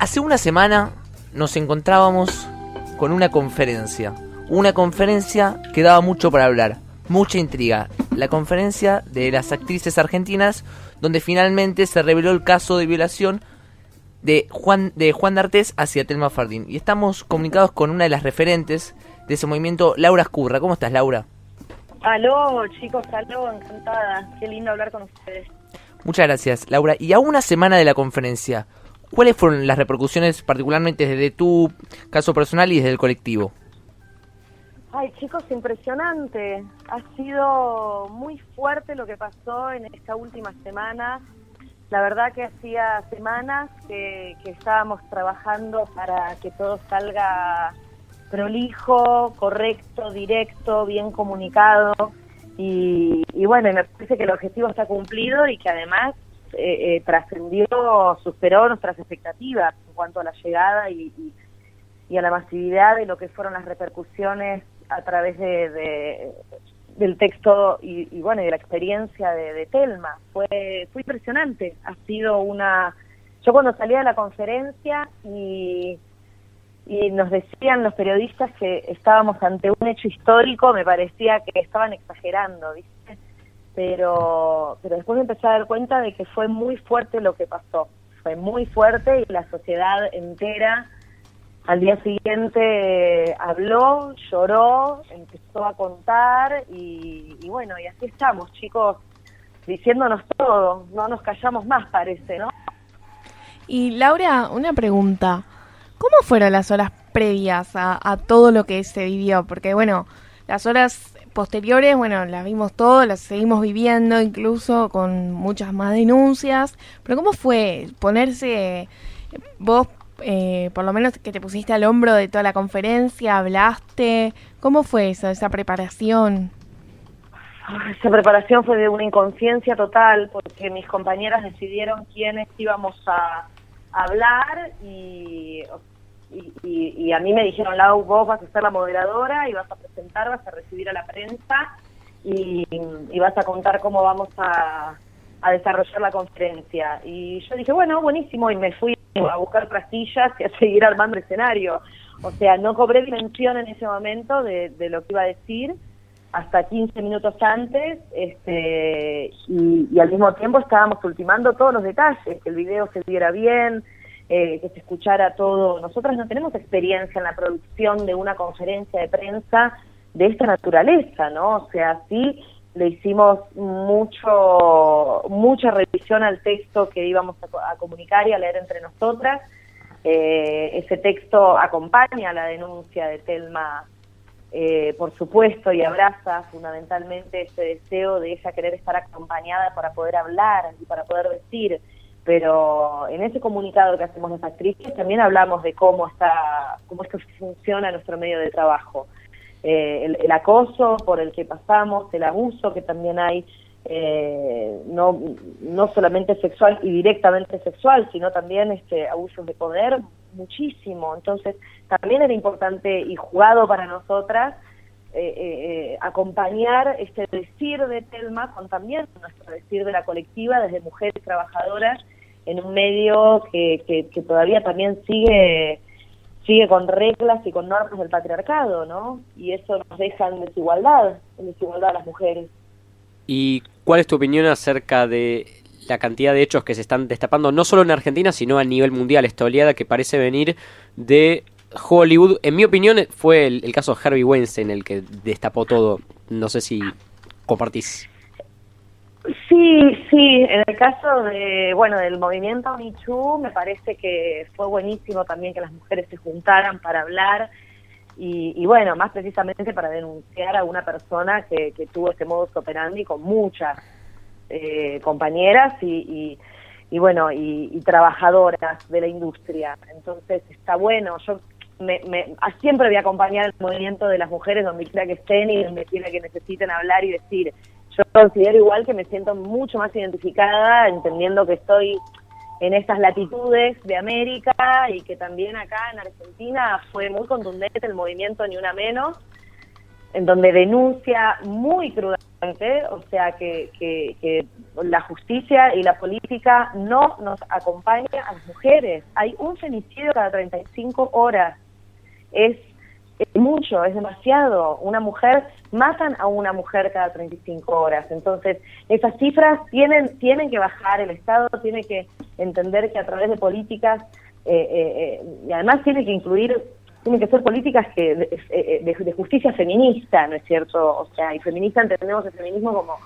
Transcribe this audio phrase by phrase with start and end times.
[0.00, 0.92] Hace una semana
[1.34, 2.48] nos encontrábamos
[2.96, 4.14] con una conferencia.
[4.48, 6.78] Una conferencia que daba mucho para hablar,
[7.10, 7.90] mucha intriga.
[8.16, 10.64] La conferencia de las actrices argentinas,
[11.02, 13.42] donde finalmente se reveló el caso de violación
[14.22, 16.64] de Juan de Juan D'Artés hacia Telma Fardín.
[16.66, 18.94] Y estamos comunicados con una de las referentes
[19.28, 20.60] de ese movimiento, Laura Escurra.
[20.60, 21.26] ¿Cómo estás, Laura?
[22.00, 24.30] Aló, chicos, aló, encantada.
[24.40, 25.46] Qué lindo hablar con ustedes.
[26.04, 26.96] Muchas gracias, Laura.
[26.98, 28.66] Y a una semana de la conferencia,
[29.14, 31.70] ¿cuáles fueron las repercusiones particularmente desde tu
[32.10, 33.52] caso personal y desde el colectivo?
[34.92, 36.64] Ay, chicos, impresionante.
[36.88, 41.20] Ha sido muy fuerte lo que pasó en esta última semana.
[41.90, 47.72] La verdad que hacía semanas que, estábamos trabajando para que todo salga
[48.30, 51.92] prolijo, correcto, directo, bien comunicado.
[52.56, 56.14] Y, bueno, me parece que el objetivo está cumplido y que además
[56.54, 57.66] eh, eh, trascendió,
[58.22, 61.12] superó nuestras expectativas en cuanto a la llegada y,
[62.16, 66.32] a la masividad de lo que fueron las repercusiones a través de,
[66.96, 70.18] del texto y, bueno, y de la experiencia de, de, Telma.
[70.32, 71.76] Fue, fue impresionante.
[71.84, 72.94] Ha sido una...
[73.44, 75.98] Yo cuando salí de la conferencia y
[76.90, 81.92] y nos decían los periodistas que estábamos ante un hecho histórico, me parecía que estaban
[81.92, 82.90] exagerando, ¿viste?
[83.74, 87.46] Pero, pero después me empecé a dar cuenta de que fue muy fuerte lo que
[87.46, 87.88] pasó,
[88.22, 90.90] fue muy fuerte y la sociedad entera
[91.66, 98.96] al día siguiente habló, lloró, empezó a contar y, y bueno, y así estamos, chicos,
[99.66, 102.48] diciéndonos todo, no nos callamos más, parece, ¿no?
[103.66, 105.44] Y Laura, una pregunta.
[105.96, 109.44] ¿Cómo fueron las horas previas a, todo lo que se vivió?
[109.44, 110.06] Porque bueno,
[110.48, 116.76] las horas posteriores, bueno, las vimos todo, las seguimos viviendo, incluso con muchas más denuncias.
[117.02, 118.88] Pero ¿cómo fue ponerse,
[119.58, 119.88] vos,
[120.22, 124.34] eh, por lo menos que te pusiste al hombro de toda la conferencia, hablaste?
[124.60, 126.50] ¿Cómo fue eso, esa preparación?
[127.98, 133.46] Esa preparación fue de una inconsciencia total, porque mis compañeras decidieron quiénes íbamos a
[133.92, 135.62] hablar y,
[136.30, 139.76] y, a mí me dijeron, Lau, vos vas a ser la moderadora y vas a
[139.76, 141.76] presentar, vas a recibir a la prensa
[142.24, 142.66] y,
[143.18, 144.94] vas a contar cómo vamos a,
[145.50, 147.00] desarrollar la conferencia.
[147.04, 151.16] Y yo dije, bueno, buenísimo, y me fui a buscar pastillas y a seguir armando
[151.16, 151.80] el escenario.
[152.22, 155.74] O sea, no cobré dimensión en ese momento de, de lo que iba a decir
[156.32, 162.48] hasta 15 minutos antes este, y, al mismo tiempo estábamos ultimando todos los detalles, que
[162.48, 163.82] el video se viera bien,
[164.30, 165.80] eh, que se escuchara todo.
[165.80, 169.76] Nosotras no tenemos experiencia en la producción de una conferencia de prensa
[170.14, 171.56] de esta naturaleza, ¿no?
[171.56, 172.40] O sea, sí
[172.74, 178.80] le hicimos mucho mucha revisión al texto que íbamos a, comunicar y a leer entre
[178.80, 179.40] nosotras.
[180.04, 183.84] Eh, ese texto acompaña la denuncia de Telma
[184.52, 190.16] eh, por supuesto, y abraza fundamentalmente ese deseo de ella querer estar acompañada para poder
[190.16, 191.80] hablar y para poder decir.
[192.30, 197.18] Pero en ese comunicado que hacemos las actrices también hablamos de cómo está, cómo esto
[197.40, 199.08] funciona nuestro medio de trabajo.
[199.64, 203.44] Eh, el, acoso por el que pasamos, el abuso que también hay,
[203.84, 205.20] eh, no,
[205.60, 209.98] no solamente sexual y directamente sexual, sino también este abusos de poder
[210.34, 211.16] muchísimo.
[211.16, 211.56] Entonces,
[211.88, 214.54] también era importante y jugado para nosotras
[215.12, 220.80] eh, eh, acompañar este decir de Telma con también nuestro decir de la colectiva desde
[220.80, 221.98] mujeres trabajadoras
[222.46, 225.80] en un medio que, que, todavía también sigue
[226.46, 229.20] sigue con reglas y con normas del patriarcado, ¿no?
[229.36, 232.48] Y eso nos deja en desigualdad, en desigualdad a las mujeres.
[233.26, 235.46] ¿Y cuál es tu opinión acerca de
[235.90, 238.92] la cantidad de hechos que se están destapando, no solo en Argentina, sino a nivel
[238.92, 239.24] mundial.
[239.24, 240.56] Esta oleada que parece venir
[240.96, 241.44] de
[241.88, 242.38] Hollywood.
[242.42, 245.98] En mi opinión, fue el, caso de Harvey Weinstein el que destapó todo.
[246.28, 246.80] No sé si
[247.46, 248.08] compartís.
[249.48, 252.90] Sí, sí, en el caso de, bueno, del movimiento Me
[253.42, 257.50] me parece que fue buenísimo también que las mujeres se juntaran para hablar
[258.16, 262.54] y, y bueno, más precisamente para denunciar a una persona que, que tuvo ese modus
[262.56, 263.78] operandi con muchas
[264.48, 266.38] eh, compañeras y,
[266.90, 269.76] y, bueno, y, trabajadoras de la industria.
[269.94, 271.40] Entonces está bueno, yo
[271.78, 275.50] me, me, siempre voy a acompañar el movimiento de las mujeres donde quiera que estén
[275.50, 277.52] y donde quiera que necesiten hablar y decir.
[278.12, 281.98] Considero igual que me siento mucho más identificada, entendiendo que estoy
[282.60, 284.54] en estas latitudes de América
[284.90, 289.18] y que también acá en Argentina fue muy contundente el movimiento Ni Una Menos
[290.12, 294.46] en donde denuncia muy crudamente, o sea, que, que, que,
[294.82, 299.04] la justicia y la política no nos acompaña a las mujeres.
[299.14, 301.58] Hay un femicidio cada 35 horas.
[302.32, 302.56] Es,
[303.20, 304.78] es mucho, es demasiado.
[304.78, 308.06] Una mujer, matan a una mujer cada 35 horas.
[308.10, 308.58] Entonces,
[308.88, 312.06] esas cifras tienen, tienen que bajar, el Estado tiene que
[312.38, 314.02] entender que a través de políticas,
[314.46, 316.62] eh, eh, eh y además tiene que incluir
[317.02, 320.98] tienen que ser políticas que de, eh, de, justicia feminista, ¿no es cierto?
[320.98, 322.96] O sea, y feminista entendemos el feminismo como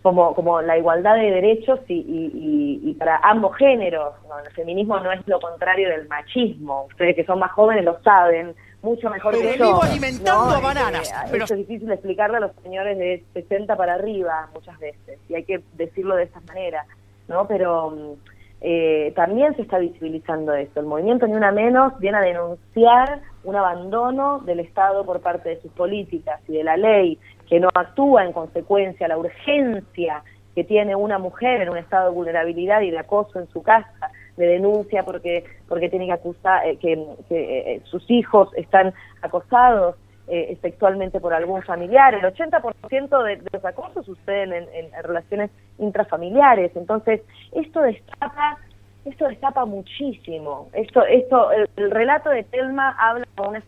[0.00, 4.14] como, como la igualdad de derechos y, y, y para ambos géneros.
[4.46, 6.84] El feminismo no es lo contrario del machismo.
[6.84, 9.82] Ustedes que son más jóvenes lo saben mucho mejor que yo.
[9.82, 11.12] alimentando bananas.
[11.30, 11.44] pero...
[11.44, 15.62] Es difícil explicarle a los señores de 60 para arriba muchas veces y hay que
[15.74, 16.86] decirlo de esta manera,
[17.28, 17.46] ¿no?
[17.48, 18.12] Pero mm,
[18.60, 20.80] eh, también se está visibilizando esto.
[20.80, 25.60] El movimiento Ni Una Menos viene a denunciar un abandono del Estado por parte de
[25.60, 27.18] sus políticas y de la ley,
[27.48, 30.22] que no actúa en consecuencia, la urgencia
[30.54, 34.10] que tiene una mujer en un estado de vulnerabilidad y de acoso en su casa,
[34.36, 36.92] de denuncia porque porque tiene que acusar eh, que,
[37.30, 38.92] eh, sus hijos están
[39.22, 39.96] acosados
[40.28, 42.14] eh, sexualmente por algún familiar.
[42.14, 46.74] El 80% de, de, los acosos suceden en, en, relaciones intrafamiliares.
[46.74, 47.22] Entonces,
[47.52, 48.58] esto destapa
[49.06, 50.68] esto destapa muchísimo.
[50.72, 53.62] Esto, esto, el, relato de Telma habla con una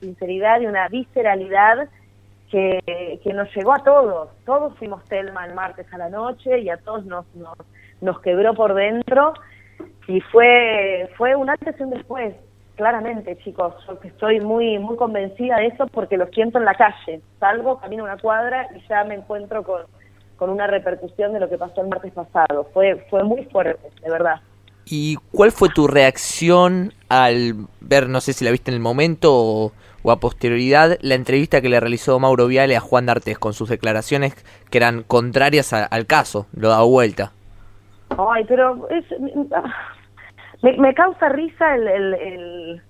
[0.00, 1.88] sinceridad y una visceralidad
[2.50, 4.30] que, que, nos llegó a todos.
[4.44, 7.56] Todos fuimos Telma el martes a la noche y a todos nos, nos,
[8.00, 9.32] nos quebró por dentro
[10.06, 12.34] y fue, fue un antes y un después
[12.76, 17.20] claramente, chicos, yo estoy muy muy convencida de eso porque lo siento en la calle.
[17.40, 19.82] Salgo, camino una cuadra y ya me encuentro con,
[20.36, 22.68] con una repercusión de lo que pasó el martes pasado.
[22.72, 24.40] Fue fue muy fuerte, de verdad.
[24.90, 29.34] ¿Y cuál fue tu reacción al ver, no sé si la viste en el momento
[29.34, 29.72] o,
[30.10, 34.34] a posterioridad, la entrevista que le realizó Mauro Viale a Juan D'Artes con sus declaraciones
[34.70, 36.46] que eran contrarias al caso?
[36.54, 37.32] Lo da vuelta.
[38.18, 39.04] Ay, pero es,
[40.62, 42.82] me, me causa risa el, el, el,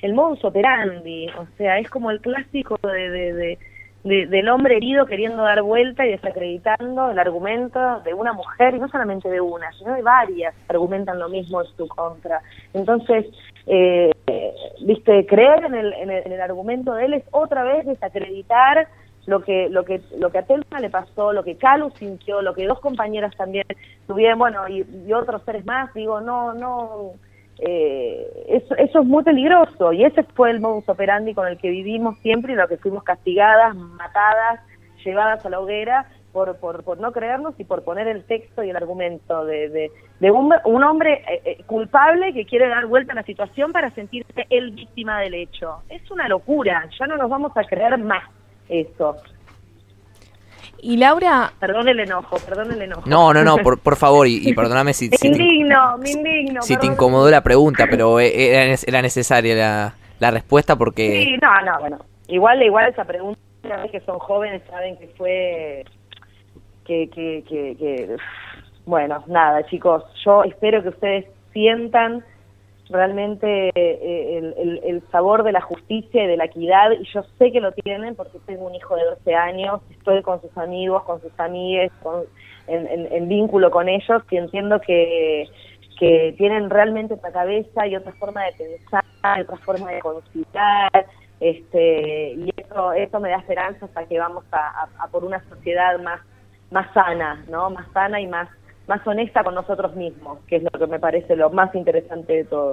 [0.00, 3.58] el, operandi, o sea, es como el clásico de, de,
[4.04, 8.78] de, del hombre herido queriendo dar vuelta y desacreditando el argumento de una mujer, y
[8.78, 12.40] no solamente de una, sino de varias, argumentan lo mismo en su contra.
[12.72, 13.26] Entonces,
[13.66, 14.10] eh,
[14.80, 18.88] viste, creer en el, en el, en el argumento de él es otra vez desacreditar
[19.28, 22.54] lo que lo que lo que a Telma le pasó, lo que Calu sintió, lo
[22.54, 23.66] que dos compañeras también
[24.06, 27.12] tuvieron, bueno, y, otros seres más, digo, no, no,
[27.58, 31.68] eh, eso, eso es muy peligroso y ese fue el modus operandi con el que
[31.68, 34.60] vivimos siempre y lo que fuimos castigadas, matadas,
[35.04, 38.70] llevadas a la hoguera por, por, por no creernos y por poner el texto y
[38.70, 39.90] el argumento de, de,
[40.20, 43.90] de un, un hombre eh, eh, culpable que quiere dar vuelta a la situación para
[43.90, 45.82] sentirse él víctima del hecho.
[45.90, 48.37] Es una locura, ya no nos vamos a creer más
[48.68, 49.16] eso.
[50.80, 51.52] Y Laura...
[51.58, 53.02] Perdón el enojo, perdón el enojo.
[53.06, 55.08] No, no, no, por, por favor, y, y perdóname si...
[55.08, 56.62] me si indigno, te, me indigno.
[56.62, 61.24] Si te incomodó la pregunta, pero e, era, era necesaria la, la respuesta porque...
[61.24, 61.98] Sí, no, no, bueno.
[62.28, 65.84] Igual, igual esa pregunta, una vez que son jóvenes, saben que fue...
[66.84, 68.16] Que, que, que, que...
[68.86, 72.24] Bueno, nada, chicos, yo espero que ustedes sientan
[72.90, 77.60] realmente eh, el, sabor de la justicia y de la equidad, y yo sé que
[77.60, 81.32] lo tienen porque tengo un hijo de 12 años, estoy con sus amigos, con sus
[81.38, 82.24] amigues, con,
[82.66, 85.48] en, vínculo con ellos, y entiendo que,
[85.98, 89.04] que tienen realmente otra cabeza y otra forma de pensar,
[89.42, 91.06] otra forma de considerar,
[91.40, 95.98] este, y eso, eso me da esperanza hasta que vamos a, a por una sociedad
[96.00, 96.20] más,
[96.70, 97.70] más sana, ¿no?
[97.70, 98.48] Más sana y más
[98.88, 102.44] más honesta con nosotros mismos, que es lo que me parece lo más interesante de
[102.44, 102.72] todo.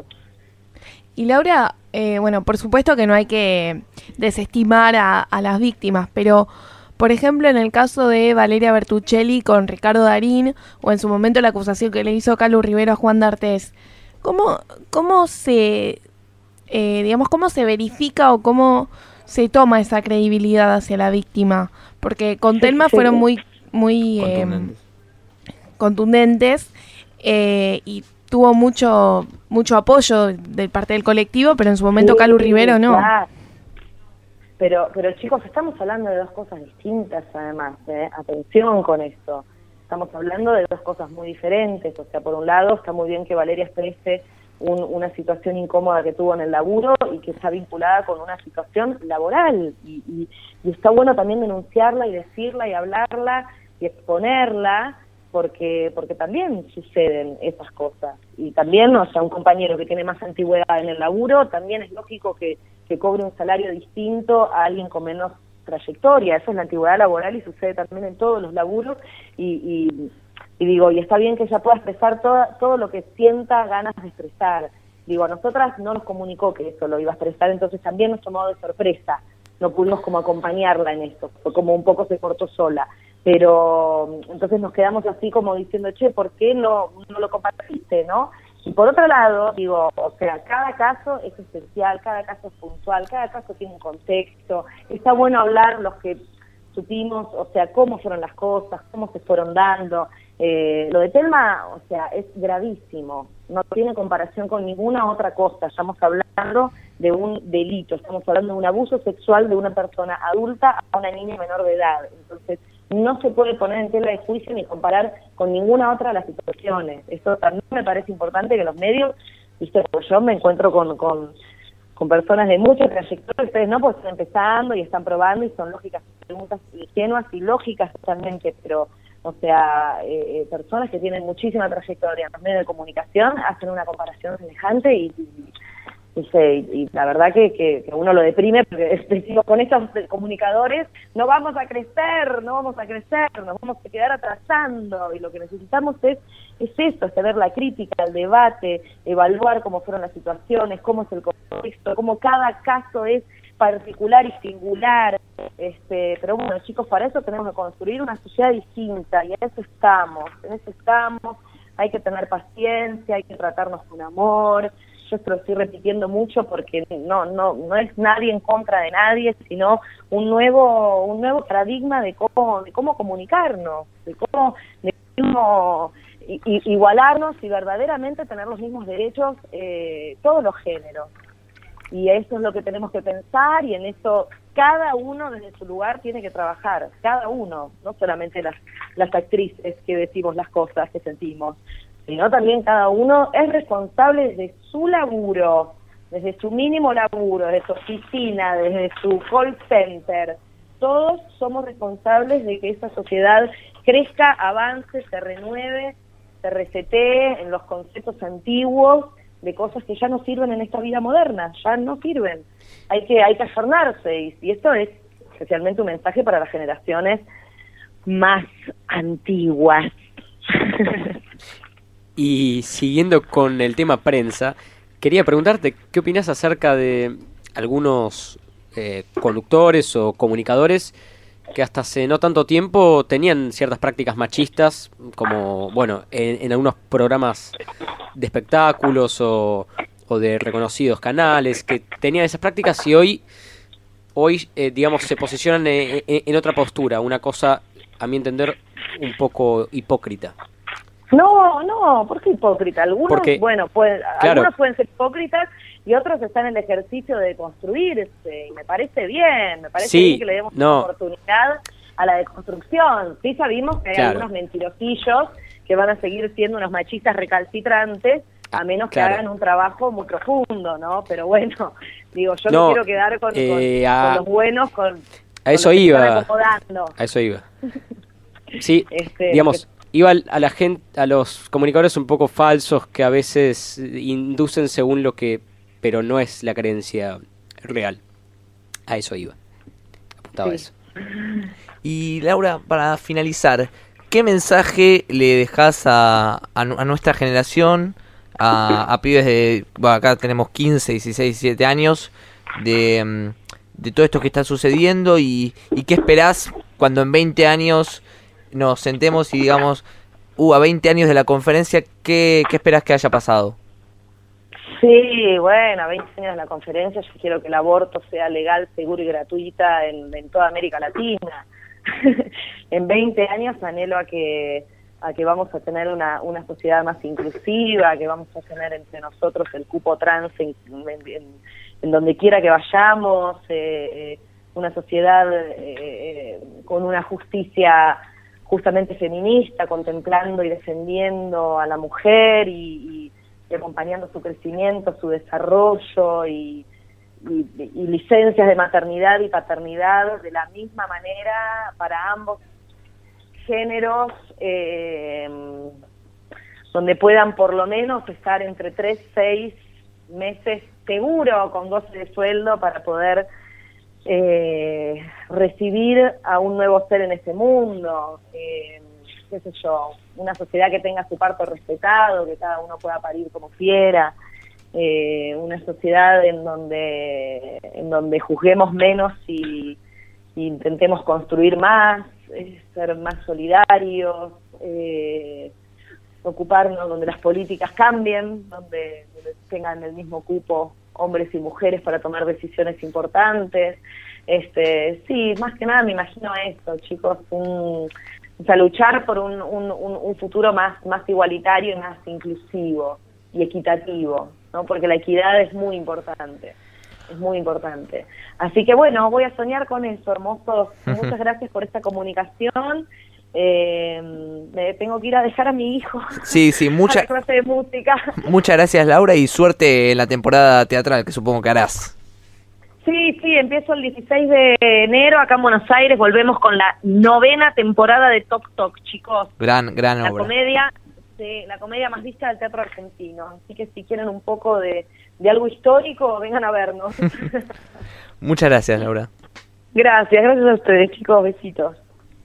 [1.16, 3.82] Y Laura, eh, bueno, por supuesto que no hay que
[4.18, 6.48] desestimar a, a, las víctimas, pero
[6.98, 11.40] por ejemplo en el caso de Valeria Bertuccelli con Ricardo Darín, o en su momento
[11.42, 13.74] la acusación que le hizo Carlos Rivero a Juan D'Artés,
[14.22, 16.02] ¿cómo, cómo se,
[16.68, 18.90] eh, digamos, cómo se verifica o cómo
[19.24, 21.72] se toma esa credibilidad hacia la víctima?
[22.02, 23.40] Porque con Telma fueron muy,
[23.72, 24.85] muy eh, contundentes
[27.20, 32.20] eh, y tuvo mucho mucho apoyo de parte del colectivo, pero en su momento sí,
[32.20, 32.98] Calu Rivero no.
[32.98, 33.28] Claro.
[34.58, 38.10] Pero, pero chicos, estamos hablando de dos cosas distintas además, ¿eh?
[38.18, 39.44] atención con esto.
[39.82, 41.98] Estamos hablando de dos cosas muy diferentes.
[42.00, 44.24] O sea, por un lado, está muy bien que Valeria exprese
[44.60, 48.38] un, una situación incómoda que tuvo en el laburo y que está vinculada con una
[48.44, 49.74] situación laboral.
[49.84, 50.30] Y, y,
[50.64, 53.48] y está bueno también denunciarla y decirla y hablarla
[53.80, 54.98] y exponerla
[55.36, 58.18] porque porque también suceden esas cosas.
[58.38, 61.92] Y también o sea un compañero que tiene más antigüedad en el laburo también es
[61.92, 65.34] lógico que, que cobre un salario distinto a alguien con menos
[65.66, 68.98] trayectoria, eso es la antigüedad laboral y sucede también en todos los laburos.
[69.36, 70.10] Y,
[70.58, 73.94] y, digo, y está bien que ella pueda expresar toda, todo lo que sienta ganas
[74.02, 74.70] de expresar.
[75.06, 78.22] Digo, a nosotras no nos comunicó que eso lo iba a expresar, entonces también nos
[78.22, 79.22] tomó de sorpresa,
[79.60, 82.88] no pudimos como acompañarla en esto, como un poco se cortó sola
[83.26, 88.30] pero entonces nos quedamos así como diciendo, che, ¿por qué no, no lo compartiste, no?
[88.64, 93.10] Y por otro lado, digo, o sea, cada caso es especial, cada caso es puntual,
[93.10, 94.66] cada caso tiene un contexto.
[94.90, 96.18] Está bueno hablar los que
[96.76, 100.08] supimos, o sea, cómo fueron las cosas, cómo se fueron dando.
[100.38, 105.66] Eh, lo de Telma, o sea, es gravísimo, no tiene comparación con ninguna otra cosa.
[105.66, 110.84] Estamos hablando de un delito, estamos hablando de un abuso sexual de una persona adulta
[110.92, 112.02] a una niña menor de edad.
[112.22, 116.16] Entonces, no se puede poner en tela de juicio ni comparar con ninguna otra de
[116.16, 117.04] las situaciones.
[117.08, 119.16] Eso también me parece importante que los medios,
[119.60, 121.32] viste, pues yo me encuentro con, con,
[121.96, 125.72] con personas de mucha trayectoria, ustedes no, pues están empezando y están probando y son
[125.72, 128.88] lógicas, preguntas ingenuas y lógicas totalmente, pero,
[129.24, 133.70] o sea, eh, eh, personas que tienen muchísima trayectoria en los medios de comunicación hacen
[133.70, 135.14] una comparación semejante y,
[136.16, 141.68] la verdad que, que, uno lo deprime porque decimos, con estos comunicadores no vamos a
[141.68, 146.18] crecer, no vamos a crecer, nos vamos a quedar atrasando y lo que necesitamos es,
[146.60, 151.12] es esto, es tener la crítica, el debate, evaluar cómo fueron las situaciones, cómo es
[151.12, 153.24] el contexto, cómo cada caso es
[153.58, 155.20] particular y singular,
[155.58, 159.62] este, pero bueno chicos, para eso tenemos que construir una sociedad distinta y en eso
[159.62, 161.38] estamos, en eso estamos,
[161.78, 164.72] hay que tener paciencia, hay que tratarnos con amor,
[165.10, 168.92] yo esto lo estoy repitiendo mucho porque no no no es nadie en contra de
[168.92, 174.94] nadie sino un nuevo un nuevo paradigma de cómo de cómo comunicarnos de cómo de
[175.18, 175.94] cómo
[176.28, 181.10] igualarnos y verdaderamente tener los mismos derechos eh, todos los géneros.
[181.92, 185.66] Y eso es lo que tenemos que pensar y en eso cada uno desde su
[185.66, 188.56] lugar tiene que trabajar, cada uno, no solamente las,
[188.96, 191.58] las actrices que decimos las cosas que sentimos,
[192.06, 195.74] sino también cada uno es responsable desde su laburo,
[196.12, 200.38] desde su mínimo laburo, desde su oficina, desde su call center.
[200.80, 203.50] Todos somos responsables de que esa sociedad
[203.84, 205.96] crezca, avance, se renueve,
[206.42, 209.06] se resetee en los conceptos antiguos
[209.42, 212.44] de cosas que ya no sirven en esta vida moderna, ya no sirven.
[212.90, 214.90] Hay que hay que ayornarse y esto es
[215.34, 217.22] especialmente un mensaje para las generaciones
[218.06, 218.46] más
[218.88, 219.92] antiguas.
[222.16, 224.56] Y siguiendo con el tema prensa,
[225.00, 227.18] quería preguntarte qué opinas acerca de
[227.56, 228.40] algunos
[228.76, 230.94] eh, conductores o comunicadores
[231.54, 237.52] que hasta hace no tanto tiempo tenían ciertas prácticas machistas, como, bueno, en, algunos programas
[238.16, 239.68] de espectáculos o,
[240.10, 243.22] de reconocidos canales, que tenían esas prácticas y hoy,
[244.14, 247.62] hoy eh, digamos, se posicionan en, en otra postura, una cosa,
[248.00, 248.58] a mi entender,
[249.02, 250.34] un poco hipócrita.
[251.12, 252.84] No, no, ¿por qué hipócrita?
[252.84, 255.50] Algunos, bueno, pueden, algunos pueden ser hipócritas
[255.86, 260.20] y otros están en el ejercicio de construirse y me parece bien, me parece bien
[260.20, 261.60] que le demos una oportunidad
[261.98, 263.18] a la deconstrucción.
[263.22, 265.30] Sí sabemos que hay algunos mentirosillos
[265.66, 270.06] que van a seguir siendo unos machistas recalcitrantes a menos que hagan un trabajo muy
[270.06, 271.04] profundo, ¿no?
[271.08, 271.74] Pero bueno,
[272.14, 273.86] digo, yo no, quiero quedar con, eh,
[274.16, 275.00] los buenos, con...
[275.44, 276.26] A eso iba.
[276.98, 277.44] A eso iba.
[278.62, 283.10] Sí, este, digamos, iba a la gente, a los comunicadores un poco falsos que a
[283.10, 285.40] veces inducen según lo que,
[285.80, 287.22] pero no es la creencia
[287.62, 288.02] real.
[288.88, 289.36] A eso iba.
[290.20, 290.74] Apuntaba eso.
[291.82, 293.70] Y Laura, para finalizar,
[294.10, 297.96] ¿qué mensaje le dejas a, a, nuestra generación,
[298.38, 302.12] a, a, pibes de, bueno, acá tenemos 15, 16, 17 años,
[302.66, 307.48] de, mm, de todo esto que está sucediendo y, y qué esperás cuando en 20
[307.48, 308.02] años
[308.56, 309.84] nos sentemos y digamos,
[310.38, 313.56] uh, a 20 años de la conferencia, ¿qué, qué esperas que haya pasado?
[314.82, 318.68] Sí, bueno, a 20 años de la conferencia yo quiero que el aborto sea legal,
[318.76, 321.46] seguro y gratuita en, en toda América Latina.
[322.72, 324.66] en 20 años anhelo a que
[325.02, 329.02] a que vamos a tener una, una sociedad más inclusiva, que vamos a tener entre
[329.02, 330.56] nosotros el cupo trans en,
[331.84, 334.20] donde quiera que vayamos, eh, eh
[334.56, 337.98] una sociedad eh, eh, con una justicia
[338.46, 343.12] justamente feminista, contemplando y defendiendo a la mujer y,
[343.56, 346.66] acompañando su crecimiento, su desarrollo y,
[347.74, 352.40] licencias de maternidad y paternidad de la misma manera para ambos
[353.48, 355.28] géneros, eh,
[356.72, 359.56] donde puedan por lo menos estar entre tres, seis
[360.10, 363.28] meses seguro con goce de sueldo para poder
[364.06, 368.82] eh, recibir a un nuevo ser en este mundo, eh,
[369.32, 373.30] qué sé yo, una sociedad que tenga su parto respetado, que cada uno pueda parir
[373.32, 374.14] como quiera,
[374.74, 379.78] eh, una sociedad en donde, en donde juzguemos menos y,
[380.38, 384.34] intentemos construir más, eh, ser más solidarios,
[386.24, 389.06] ocuparnos donde las políticas cambien, donde
[389.50, 393.78] tengan el mismo cupo hombres y mujeres para tomar decisiones importantes.
[394.28, 397.88] Este, sí, más que nada me imagino esto, chicos, un,
[398.40, 403.00] o sea, luchar por un, un, un, un futuro más, más igualitario y más inclusivo
[403.34, 404.66] y equitativo, ¿no?
[404.66, 406.56] Porque la equidad es muy importante,
[407.12, 408.06] es muy importante.
[408.40, 410.70] Así que bueno, voy a soñar con eso, hermosos.
[410.86, 412.88] Muchas gracias por esta comunicación.
[413.38, 414.02] Eh,
[414.54, 417.34] me tengo que ir a dejar a mi hijo Sí, sí, a mucha, la clase
[417.34, 417.96] de música.
[418.30, 421.98] muchas gracias Laura y suerte en la temporada teatral que supongo que harás.
[422.86, 425.98] Sí, sí, empiezo el 16 de enero acá en Buenos Aires.
[425.98, 429.28] Volvemos con la novena temporada de Tok Tok, chicos.
[429.40, 430.24] Gran, gran La obra.
[430.24, 430.72] comedia,
[431.18, 433.40] sí, la comedia más vista del teatro argentino.
[433.44, 434.86] Así que si quieren un poco de,
[435.18, 436.96] de algo histórico, vengan a vernos.
[438.22, 439.10] Muchas gracias Laura.
[439.74, 441.24] gracias, gracias a ustedes, chicos.
[441.24, 441.76] Besitos.